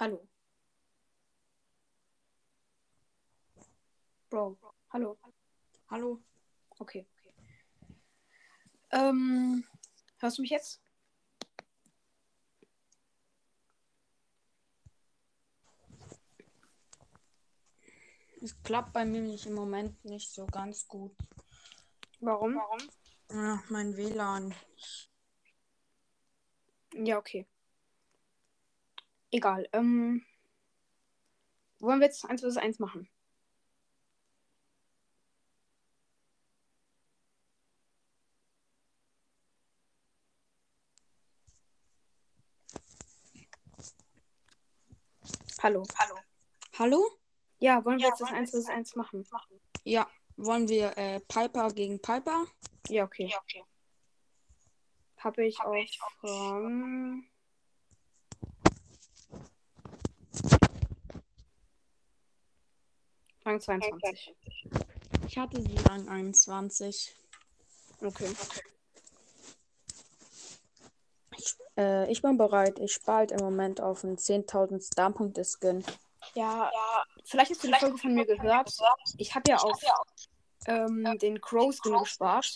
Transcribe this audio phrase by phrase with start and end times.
[0.00, 0.28] Hallo.
[4.30, 4.56] Bro,
[4.90, 5.18] hallo.
[5.90, 6.22] Hallo?
[6.78, 7.04] Okay.
[8.92, 9.64] Ähm,
[10.20, 10.80] hörst du mich jetzt?
[18.40, 21.10] Es klappt bei mir nicht im Moment nicht so ganz gut.
[22.20, 22.60] Warum?
[23.32, 24.54] Ja, mein WLAN.
[26.94, 27.48] Ja, okay.
[29.30, 29.68] Egal.
[29.72, 30.24] Ähm,
[31.80, 33.08] wollen wir jetzt 1 vs 1 machen?
[45.62, 45.84] Hallo.
[45.98, 46.16] Hallo?
[46.78, 47.18] Hallo?
[47.58, 49.26] Ja, wollen wir jetzt das 1 vs 1 machen?
[49.84, 52.46] Ja, wollen wir äh, Piper gegen Piper?
[52.88, 53.30] Ja, okay.
[55.18, 57.26] Habe ich auf Rang.
[63.48, 64.34] Rang 22.
[65.26, 67.14] Ich hatte sie Rang 21.
[68.02, 68.30] Okay.
[71.34, 72.78] Ich, äh, ich bin bereit.
[72.78, 75.82] Ich spare im Moment auf einen 10.000 Star-Punkte-Skin.
[76.34, 76.70] Ja,
[77.24, 78.70] vielleicht hast du die Folge von mir gehört.
[79.16, 79.80] Ich habe ja auf
[80.66, 82.54] ähm, den Crow Skin gespart.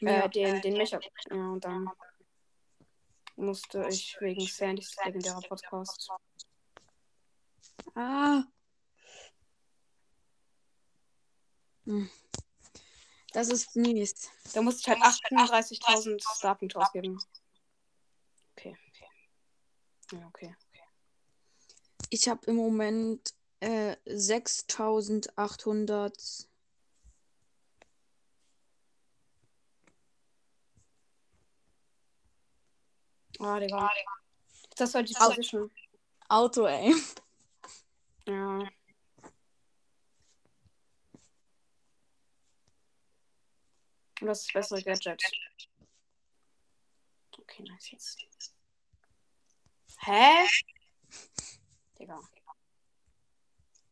[0.00, 0.98] Äh, den, den Mecha.
[1.30, 1.88] Ja, und dann
[3.36, 6.10] musste ich wegen Sandys legendärer Podcast.
[7.94, 8.38] Ah.
[8.38, 8.52] Hm.
[13.32, 14.30] Das ist mies.
[14.52, 17.18] Da musste ich halt 38.000 Starpunkte ausgeben.
[18.56, 18.76] Okay.
[20.12, 20.56] Ja, okay.
[22.10, 26.46] Ich habe im Moment äh, 6.800.
[33.38, 33.90] Ah, Digga.
[34.76, 35.70] Das war die Position.
[36.28, 36.94] Auto, ey.
[38.26, 38.68] Ja.
[44.20, 45.22] Und das ist das bessere Gadget.
[47.38, 48.18] Okay, nice jetzt.
[50.00, 50.46] Hä?
[51.98, 52.20] Digga.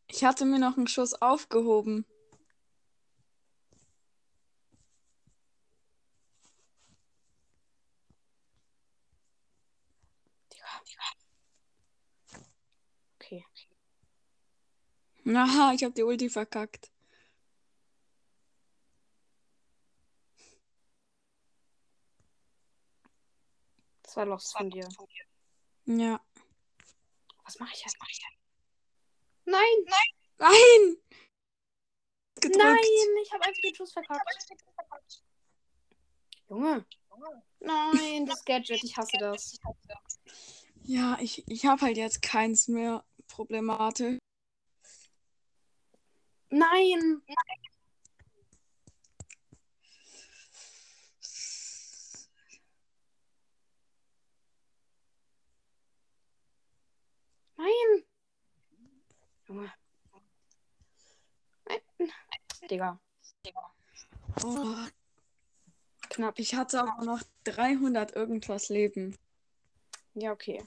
[0.07, 2.05] Ich hatte mir noch einen Schuss aufgehoben.
[13.15, 13.45] Okay.
[15.25, 16.89] Aha, ich habe die Ulti verkackt.
[24.09, 24.89] Das war Lost von dir.
[25.85, 26.19] Ja.
[27.43, 27.95] Was mache ich jetzt?
[29.45, 29.61] Nein!
[29.85, 30.07] Nein!
[30.39, 30.97] Nein!
[32.41, 32.57] Gedrückt.
[32.57, 33.17] Nein!
[33.21, 35.23] Ich habe einfach den Schuss verkackt.
[36.47, 36.87] Junge.
[37.59, 39.59] Nein, das Gadget, ich hasse das.
[40.81, 43.05] Ja, ich, ich habe halt jetzt keins mehr.
[43.27, 44.17] Problematisch.
[46.49, 47.21] Nein!
[57.59, 58.03] Nein!
[59.49, 59.71] Junge.
[61.67, 61.81] Nein.
[62.69, 62.99] Digga.
[64.43, 64.75] Oh,
[66.09, 66.39] Knapp.
[66.39, 69.17] ich hatte aber noch 300 irgendwas Leben.
[70.13, 70.63] Ja, okay.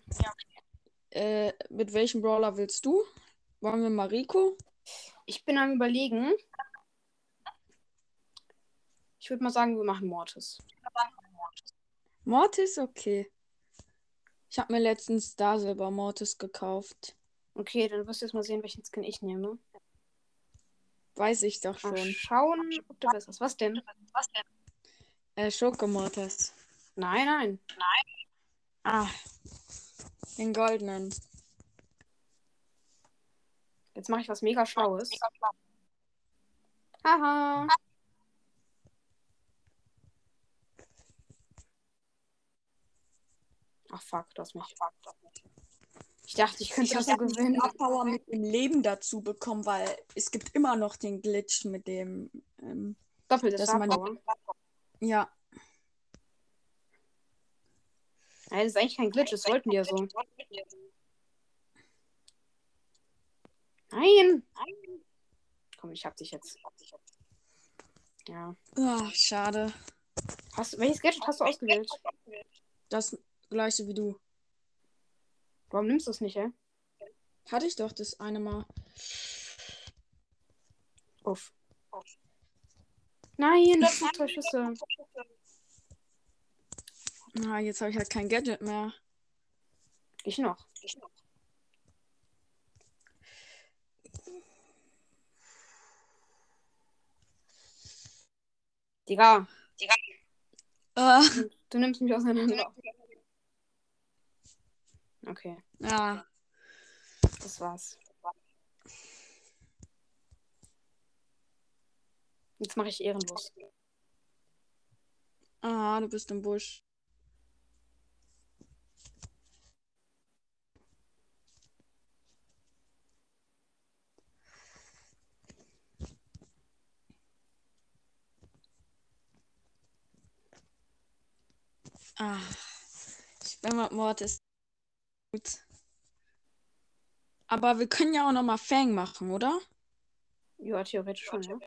[1.10, 3.02] Äh, mit welchem Brawler willst du?
[3.60, 4.56] Wollen wir Mariko?
[5.26, 6.32] Ich bin am überlegen.
[9.20, 10.58] Ich würde mal sagen, wir machen Mortis.
[12.24, 13.30] Mortis, okay.
[14.48, 17.16] Ich habe mir letztens Star Silber Mortis gekauft.
[17.54, 19.58] Okay, dann wirst du jetzt mal sehen, welchen Skin ich nehme.
[21.14, 22.12] Weiß ich doch Mal schon.
[22.12, 23.80] schauen, ob du besser Was denn?
[25.36, 26.54] Äh, Schokomortis.
[26.96, 27.58] Nein, nein.
[28.84, 29.08] Ah.
[30.38, 31.14] Den goldenen.
[33.94, 35.10] Jetzt mache ich was mega Schlaues.
[37.04, 37.68] Haha.
[43.90, 44.74] Ach fuck, du hast mich.
[46.32, 47.56] Ich dachte, ich könnte das so gewinnen.
[47.56, 51.86] Star Power mit dem Leben dazu bekommen, weil es gibt immer noch den Glitch mit
[51.86, 52.30] dem.
[52.62, 52.96] Ähm,
[53.28, 54.18] Doppelte dass man-
[55.00, 55.30] ja.
[58.48, 59.94] Nein, das ist eigentlich kein Glitch, das wollten ja so.
[63.90, 64.42] Nein!
[65.76, 66.56] Komm, ich hab dich jetzt.
[68.26, 68.56] Ja.
[68.76, 69.70] Ah, schade.
[70.56, 71.90] Hast, welches Gadget hast du ausgewählt?
[72.88, 73.18] Das
[73.50, 74.18] gleiche wie du.
[75.72, 76.52] Warum nimmst du es nicht, hä?
[77.50, 78.66] Hatte ich doch das eine Mal.
[81.24, 81.52] Uff.
[83.38, 84.74] Nein, das sind zwei Schüsse.
[87.32, 88.92] Na, jetzt habe ich halt kein Gadget mehr.
[90.24, 90.68] Ich noch.
[90.82, 91.10] Ich noch.
[99.08, 99.48] Digga.
[99.80, 99.94] Digga.
[100.98, 101.48] Uh.
[101.70, 102.74] Du nimmst mich auseinander.
[105.26, 106.24] Okay, ja.
[107.22, 107.96] das war's.
[112.58, 113.52] Jetzt mache ich ehrenlos.
[115.62, 116.82] Ah, du bist im Busch.
[132.18, 132.38] Ah,
[133.44, 134.42] ich bin mit Mortis
[135.32, 135.58] gut.
[137.46, 139.60] Aber wir können ja auch noch mal Fang machen, oder?
[140.58, 141.58] Ja, theoretisch schon, ja.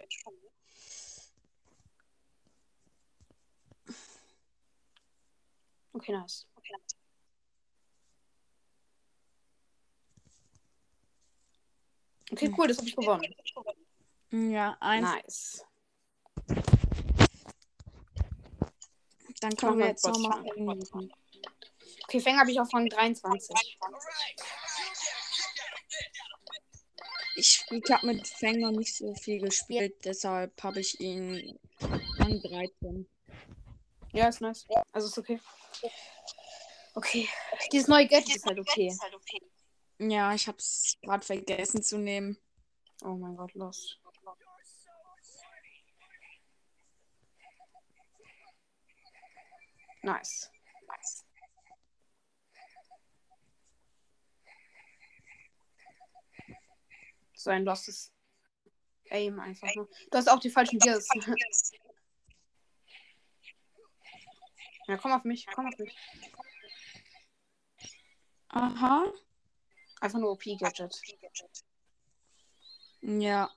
[5.94, 6.48] Okay, nice.
[12.32, 13.36] Okay, cool, das habe ich gewonnen.
[14.52, 15.12] Ja, eins.
[15.12, 15.66] Nice.
[19.42, 21.14] Dann können wir jetzt noch mal Bot Fang machen.
[22.08, 23.56] Okay, Fang habe ich auf Rang 23.
[27.38, 31.60] Ich, ich habe mit Fang noch nicht so viel gespielt, deshalb habe ich ihn
[32.20, 33.10] an 13.
[34.14, 34.66] Ja, ist nice.
[34.94, 35.40] Also ist okay.
[36.94, 37.28] Okay.
[37.72, 38.96] Dieses neue Gadget ist halt okay.
[39.98, 42.38] Ja, ich habe es gerade vergessen zu nehmen.
[43.04, 44.00] Oh mein Gott, los.
[50.04, 50.52] Nice.
[57.46, 58.12] So ein lostes
[59.12, 59.88] Aim einfach nur.
[60.10, 61.08] Du hast auch die falschen Gears.
[64.88, 65.96] ja, komm auf mich, komm auf mich.
[68.48, 69.14] Aha.
[70.02, 71.00] Einfach nur OP-Gadget.
[73.02, 73.52] Ja.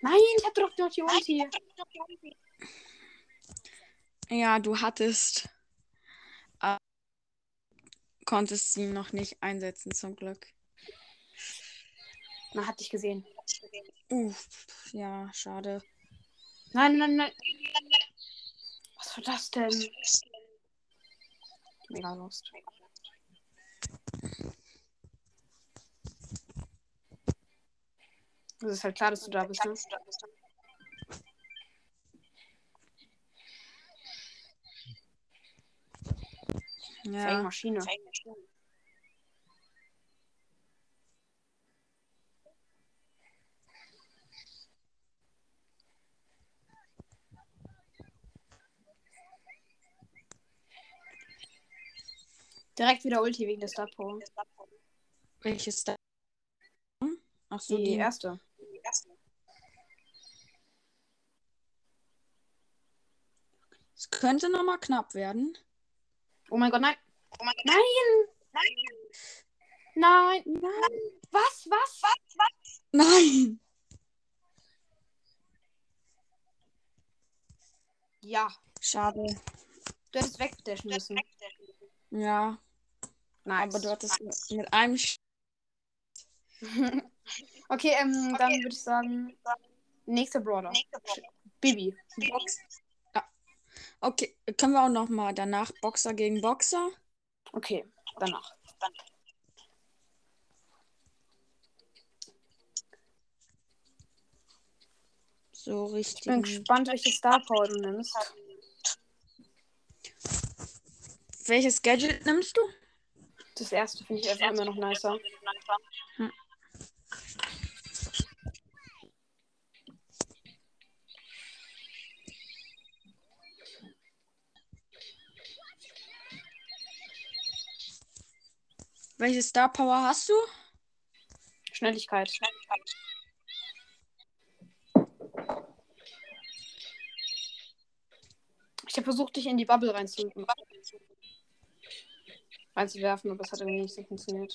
[0.00, 1.48] Nein, ich hab doch noch die Ulti.
[4.30, 5.48] Ja, du hattest.
[8.28, 10.52] Konntest sie noch nicht einsetzen, zum Glück.
[12.52, 13.26] Na, hat dich gesehen.
[14.10, 15.82] Uff, ja, schade.
[16.74, 17.32] Nein, nein, nein.
[18.98, 19.90] Was war das denn?
[21.88, 22.52] Mega lost.
[28.60, 29.74] Es ist halt klar, dass du da bist, ne?
[37.04, 37.42] Ja.
[37.42, 37.80] Maschine.
[52.78, 54.20] Direkt wieder Ulti wegen der Star Power.
[55.40, 55.96] Welches da?
[57.50, 57.94] Ach so, Die die.
[57.96, 58.38] erste.
[63.96, 65.58] Es könnte noch mal knapp werden.
[66.50, 66.96] Oh mein Gott, nein.
[67.64, 67.74] Nein!
[69.94, 70.42] Nein!
[70.46, 71.12] Nein!
[71.32, 71.66] Was?
[71.68, 72.02] Was?
[72.02, 72.82] Was?
[72.92, 73.60] Nein!
[78.20, 78.48] Ja,
[78.80, 79.24] Schade.
[80.12, 81.18] du hättest wegdashen müssen.
[82.10, 82.58] Ja,
[83.48, 83.74] Nice.
[83.74, 84.96] aber du hattest mit- einem.
[84.96, 85.16] Sch
[87.68, 89.38] okay, ähm, dann würde ich sagen,
[90.06, 90.72] nächster Brawler.
[91.60, 91.96] Bibi.
[92.28, 92.58] Box.
[93.14, 93.24] Ja.
[94.00, 96.90] Okay, können wir auch noch mal danach Boxer gegen Boxer?
[97.52, 97.86] Okay,
[98.18, 98.54] danach.
[105.52, 106.24] So Ich richtig.
[106.24, 108.14] bin gespannt, welche Star Power du nimmst.
[111.46, 112.60] Welches Gadget nimmst du?
[113.58, 115.18] Das erste finde ich einfach immer noch nicer.
[129.16, 130.34] Welche Star Power hast du?
[131.72, 132.30] Schnelligkeit.
[138.86, 140.30] Ich habe versucht, dich in die Bubble reinzu
[142.78, 144.54] reinzuwerfen, aber es hat irgendwie nicht so funktioniert.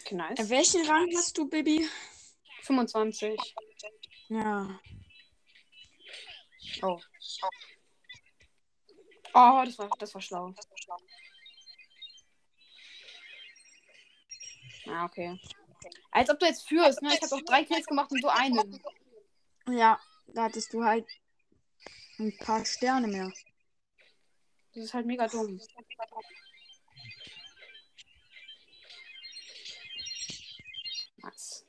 [0.00, 0.48] Okay, nice.
[0.48, 1.88] Welchen Rang hast du, Baby?
[2.62, 3.38] 25.
[4.28, 4.80] Ja.
[6.82, 7.00] Oh.
[9.34, 10.54] Oh, das war, das war schlau.
[14.88, 15.38] Ah, okay.
[16.10, 17.10] Als ob du jetzt führst, ne?
[17.12, 18.80] Ich habe doch drei Kills gemacht und du einen.
[19.68, 21.06] Ja, da hattest du halt
[22.18, 23.32] ein paar Sterne mehr.
[24.74, 25.60] Das ist halt mega dumm.
[31.22, 31.64] Was?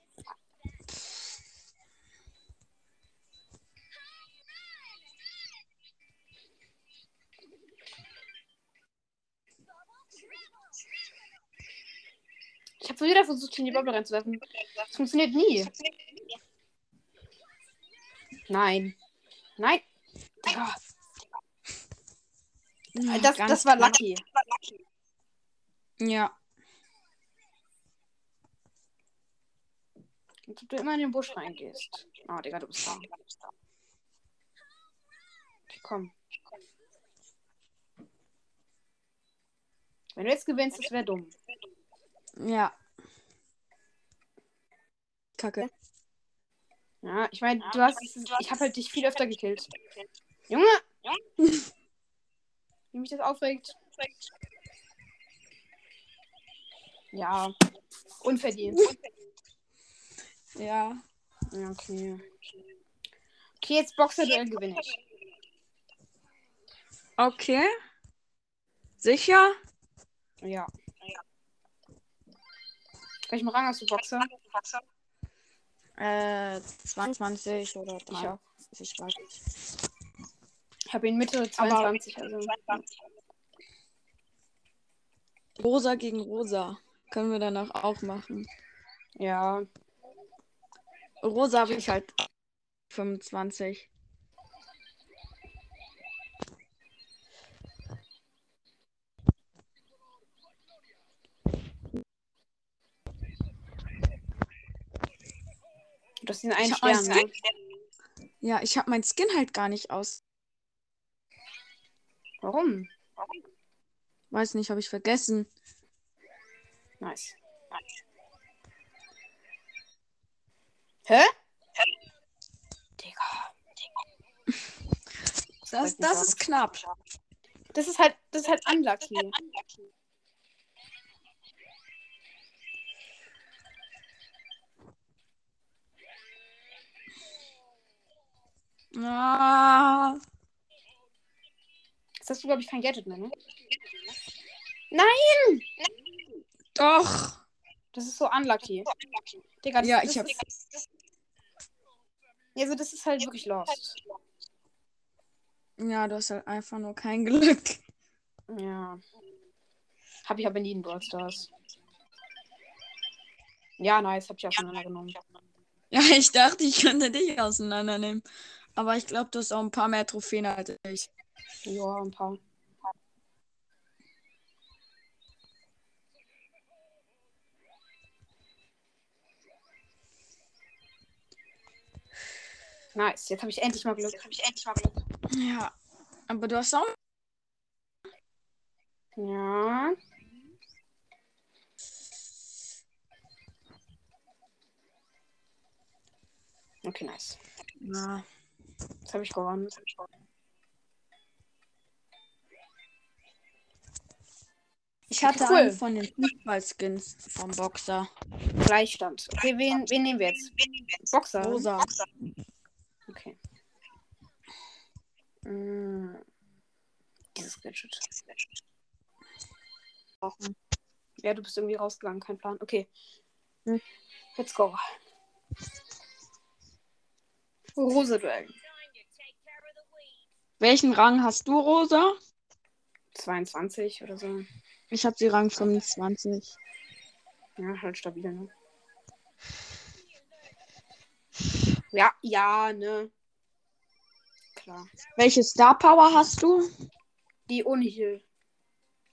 [12.80, 14.40] Ich habe wieder versucht, in die Bubble reinzuwerfen.
[14.76, 15.66] Das funktioniert nie.
[18.48, 18.96] Nein.
[19.58, 19.82] Nein.
[20.52, 20.76] Ja.
[22.94, 23.90] Ja, Das, das war knapp.
[24.00, 24.16] lucky.
[26.00, 26.36] Ja.
[30.48, 32.08] Als ob du immer in den Busch reingehst.
[32.28, 32.94] Oh, Digga, du bist da.
[35.64, 36.12] Okay, komm.
[40.16, 41.30] Wenn du jetzt gewinnst, das wäre dumm.
[42.38, 42.76] Ja.
[45.38, 45.70] Kacke.
[47.02, 48.00] Ja, ich meine, du hast.
[48.40, 49.68] Ich habe halt dich viel öfter gekillt.
[50.48, 50.66] Junge!
[52.92, 53.76] Wie mich das aufregt.
[57.12, 57.54] Ja.
[58.22, 58.80] Unverdient.
[60.56, 60.96] Ja.
[61.52, 62.20] Ja, okay.
[63.58, 64.98] Okay, jetzt Boxer-Duell gewinne ich.
[67.16, 67.68] Okay.
[68.98, 69.54] Sicher?
[70.42, 70.68] Ja.
[73.30, 74.22] Welchen Rang hast du, Boxer?
[75.98, 78.40] Äh, 22 oder Ich auch.
[78.72, 78.82] 30.
[78.82, 79.97] Ich weiß nicht.
[80.88, 82.18] Ich habe ihn Mitte 22.
[82.18, 82.40] Also.
[85.62, 86.80] Rosa gegen Rosa.
[87.12, 88.48] Können wir danach auch machen.
[89.16, 89.64] Ja.
[91.22, 92.14] Rosa habe ich halt
[92.94, 93.92] 25.
[106.22, 107.32] Du hast diesen einen Ich hab Stern, ne?
[108.40, 110.24] Ja, ich habe mein Skin halt gar nicht aus.
[112.42, 112.88] Warum?
[114.30, 115.48] Weiß nicht, habe ich vergessen.
[117.00, 117.36] Nice.
[121.06, 121.24] Hä?
[123.00, 123.54] Digga.
[125.72, 126.78] Das, das ist knapp.
[127.74, 129.32] Das ist halt, das ist halt unlucky.
[139.00, 140.18] Ah,
[142.28, 143.32] Jetzt hast du, glaube ich, kein Gadget mehr, ne?
[144.92, 145.64] Nein!
[146.74, 147.40] doch.
[147.94, 148.84] Das ist so unlucky.
[149.64, 150.90] Digga, das, Ja, das ich hab- Ist,
[152.54, 153.96] also, das ist halt wirklich lost.
[155.78, 157.64] Ja, du hast halt einfach nur kein Glück.
[158.58, 159.00] Ja.
[160.26, 161.50] Hab ich aber nie in Brawl Stars.
[163.78, 165.14] Ja, nice, hab ich auseinandergenommen.
[165.92, 168.22] Ja, ich dachte, ich könnte dich auseinandernehmen.
[168.76, 171.10] Aber ich glaube, du hast auch ein paar mehr Trophäen als ich.
[171.64, 172.38] Ja, ein paar.
[182.96, 184.12] Nice, jetzt habe ich endlich mal Glück.
[184.12, 184.94] Jetzt habe ich endlich mal Glück.
[185.36, 185.72] Ja.
[186.28, 186.88] Aber du hast auch.
[189.16, 189.94] Ja.
[196.84, 197.38] Okay, nice.
[197.82, 198.24] Ja.
[199.02, 199.68] Jetzt habe ich gewonnen.
[199.86, 199.98] Ich
[205.24, 205.58] hatte Cool.
[205.58, 208.10] einen von den Fußballskins vom Boxer.
[208.66, 209.28] Gleichstand.
[209.34, 210.52] Okay, wen, wen nehmen wir jetzt?
[211.12, 211.44] Boxer.
[211.44, 211.84] Rosa.
[213.08, 213.38] Okay.
[215.44, 216.16] Mm.
[217.38, 218.00] Dieses Gadget.
[221.18, 222.58] Ja, du bist irgendwie rausgegangen, kein Plan.
[222.60, 222.90] Okay.
[223.66, 223.82] Hm.
[224.36, 224.76] Let's go.
[227.76, 228.48] Rose-Duell.
[230.60, 232.14] Welchen Rang hast du, Rosa?
[233.14, 234.44] 22 oder so.
[234.90, 236.56] Ich habe sie Rang 25.
[237.58, 238.50] Ja, halt stabil, ne?
[241.92, 243.12] Ja, ja, ne?
[244.56, 244.88] Klar.
[245.16, 246.70] Welche Star Power hast du?
[247.50, 248.22] Die ohne Heal.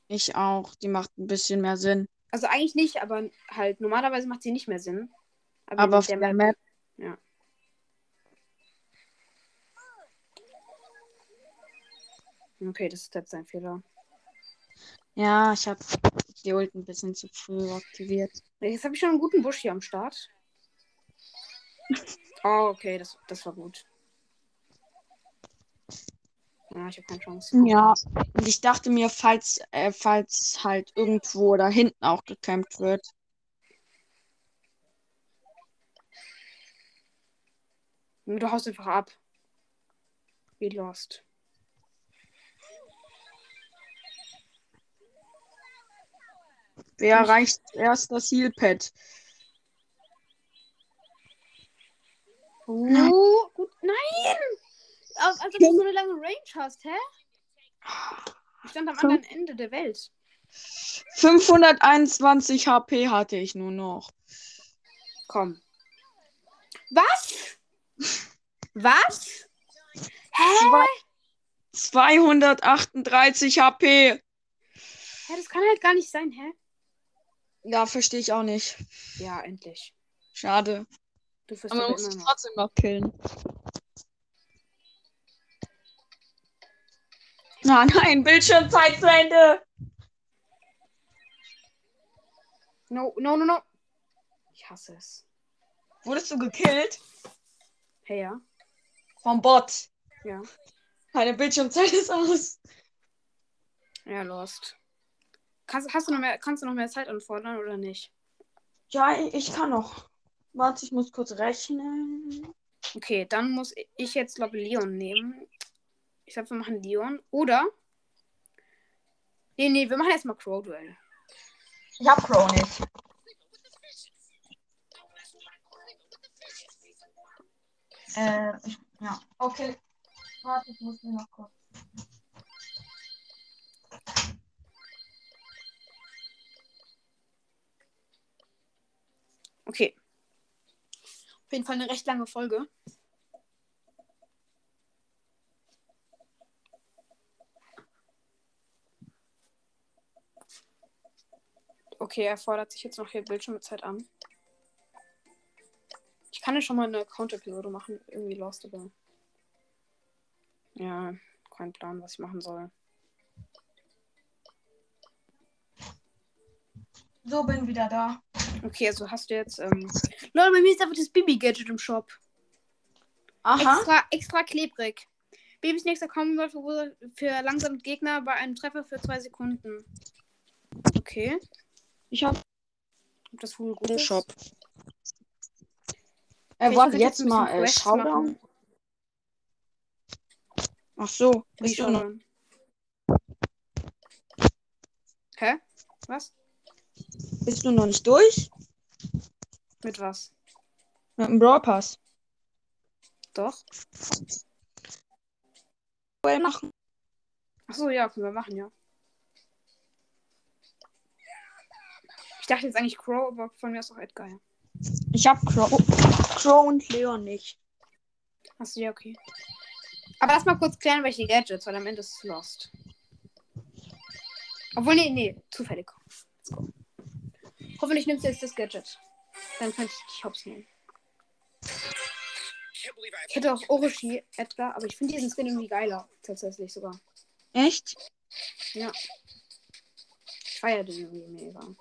[0.08, 0.74] Ich auch.
[0.76, 2.08] Die macht ein bisschen mehr Sinn.
[2.30, 5.12] Also eigentlich nicht, aber halt normalerweise macht sie nicht mehr Sinn.
[5.66, 6.56] Aber in auf der Map.
[6.96, 7.16] Ja.
[12.60, 13.82] Okay, das ist jetzt sein Fehler.
[15.14, 15.78] Ja, ich habe
[16.44, 18.32] die Ult ein bisschen zu früh aktiviert.
[18.60, 20.28] Jetzt habe ich schon einen guten Busch hier am Start.
[22.42, 23.84] Oh, okay, das, das war gut.
[26.74, 27.56] Ja, ich habe keine Chance.
[27.64, 27.94] Ja.
[28.34, 33.06] Und ich dachte mir, falls, äh, falls halt irgendwo da hinten auch gekämpft wird.
[38.26, 39.10] Du haust einfach ab.
[40.58, 41.24] Wie lost.
[46.98, 48.92] Wer erreicht erst das Healpad?
[52.66, 53.70] Oh, gut.
[53.82, 54.36] Nein!
[55.16, 56.96] Als, als ob du so eine lange Range hast, hä?
[58.64, 60.10] Ich stand am anderen Ende der Welt.
[61.16, 64.10] 521 HP hatte ich nur noch.
[65.28, 65.60] Komm.
[66.90, 67.58] Was?
[68.74, 69.48] Was?
[70.32, 70.86] Hä?
[71.72, 74.12] 238 HP.
[74.12, 74.20] Hä,
[75.36, 76.52] das kann halt gar nicht sein, hä?
[77.64, 78.76] Ja, verstehe ich auch nicht.
[79.16, 79.94] Ja, endlich.
[80.34, 80.86] Schade.
[81.46, 82.26] Du wirst Aber man muss noch.
[82.26, 83.12] trotzdem noch killen.
[87.66, 89.62] Ah nein, Bildschirmzeit zu Ende.
[92.90, 93.58] No, no, no, no.
[94.52, 95.26] Ich hasse es.
[96.04, 97.00] Wurdest du gekillt?
[98.02, 98.38] Hey, ja.
[99.22, 99.88] Vom Bot.
[100.24, 100.42] Ja.
[101.14, 102.60] Meine Bildschirmzeit ist aus.
[104.04, 104.76] Ja, lost.
[105.66, 108.12] Kannst, hast du noch mehr, kannst du noch mehr Zeit anfordern oder nicht?
[108.90, 110.08] Ja, ich kann noch.
[110.52, 112.54] Warte, ich muss kurz rechnen.
[112.94, 115.48] Okay, dann muss ich jetzt, glaube ich, Leon nehmen.
[116.26, 117.20] Ich glaube, wir machen Leon.
[117.30, 117.66] Oder?
[119.56, 120.96] Nee, nee, wir machen erstmal Crow-Duell.
[121.98, 122.80] Ich hab Crow nicht.
[128.16, 129.20] Äh, ich, ja.
[129.38, 129.76] Okay.
[130.42, 131.50] Warte, ich muss mir noch kurz.
[139.66, 139.94] Okay.
[141.46, 142.68] Auf jeden Fall eine recht lange Folge.
[151.98, 154.06] Okay, er fordert sich jetzt noch hier Bildschirmzeit an.
[156.30, 157.98] Ich kann ja schon mal eine Account-Episode machen.
[158.08, 158.90] Irgendwie lost, aber.
[160.74, 161.14] Ja,
[161.56, 162.70] kein Plan, was ich machen soll.
[167.24, 168.22] So, bin wieder da.
[168.64, 169.58] Okay, also hast du jetzt.
[169.58, 169.90] Ähm...
[170.32, 172.10] Leute, bei mir ist einfach das Bibi-Gadget im Shop.
[173.42, 173.76] Aha.
[173.76, 175.06] Extra, extra klebrig.
[175.60, 179.84] Babys nächster Combat verursacht für langsame Gegner bei einem Treffer für zwei Sekunden.
[180.96, 181.38] Okay.
[182.08, 182.40] Ich hab
[183.32, 184.02] das wohl gut den ist?
[184.02, 184.24] Shop.
[186.58, 188.38] Äh, ich warte, jetzt bisschen mal äh, Showdown.
[190.96, 191.44] Ach so.
[191.60, 192.24] Noch, schon.
[195.36, 195.54] Hä?
[196.08, 196.32] Was?
[197.44, 198.50] bist du noch nicht durch?
[199.84, 200.32] Mit was?
[201.16, 202.00] Mit dem Brawl Pass.
[203.34, 203.62] Doch.
[206.22, 206.70] Duell machen.
[207.66, 208.72] Achso, ja, können wir machen, ja.
[212.40, 214.28] Ich dachte jetzt eigentlich Crow, aber von mir ist auch Edgar.
[214.28, 214.38] Ja.
[215.12, 215.70] Ich hab Crow.
[216.36, 217.60] Crow und Leon nicht.
[218.58, 219.14] Achso, ja, okay.
[220.20, 222.72] Aber lass mal kurz klären, welche Gadgets, weil am Ende ist es lost.
[224.76, 225.90] Obwohl, nee, nee, zufällig.
[226.38, 226.68] Let's go.
[227.82, 228.98] Hoffentlich nimmst du jetzt das Gadget.
[229.58, 230.66] Dann kann ich dich hops nehmen.
[233.28, 236.08] Ich hätte auch Orochi, Edgar, aber ich finde diesen Skin irgendwie geiler.
[236.22, 237.00] Tatsächlich sogar.
[237.52, 237.94] Echt?
[238.72, 238.92] Ja.
[240.44, 241.74] Ich feiere den irgendwie mega.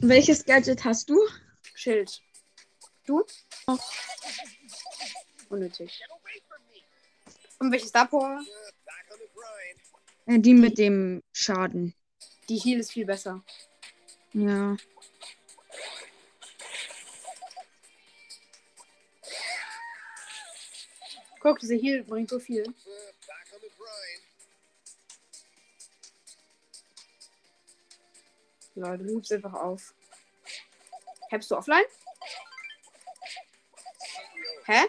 [0.00, 1.18] Welches Gadget hast du?
[1.74, 2.22] Schild.
[3.06, 3.24] Du?
[3.66, 3.78] Oh.
[5.48, 6.00] Unnötig.
[7.58, 8.44] Und welches Star Power?
[10.26, 11.94] Äh, die mit dem Schaden.
[12.48, 13.44] Die Heal ist viel besser.
[14.36, 14.76] Ja.
[21.40, 22.66] Guck, diese Heal bringt so viel.
[28.74, 29.94] Leute, du hübst einfach auf.
[31.30, 31.86] Hebst du offline?
[34.66, 34.84] Hä?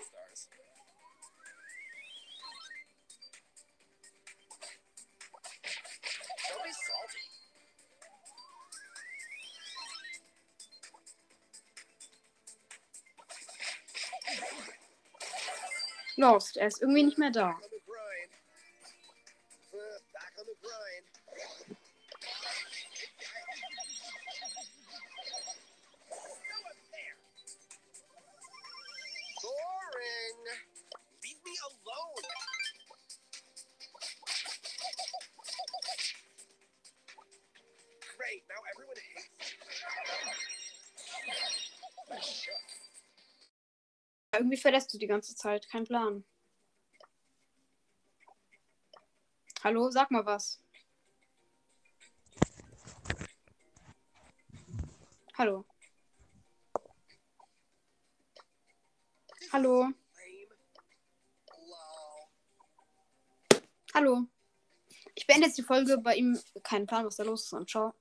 [16.17, 17.55] Lost, er ist irgendwie nicht mehr da.
[44.37, 45.67] Irgendwie verlässt du die ganze Zeit.
[45.67, 46.23] Kein Plan.
[49.63, 50.61] Hallo, sag mal was.
[55.35, 55.65] Hallo.
[59.51, 59.89] Hallo.
[63.95, 64.27] Hallo.
[65.15, 66.39] Ich beende jetzt die Folge bei ihm.
[66.61, 67.53] Kein Plan, was da los ist.
[67.53, 67.95] Und ciao.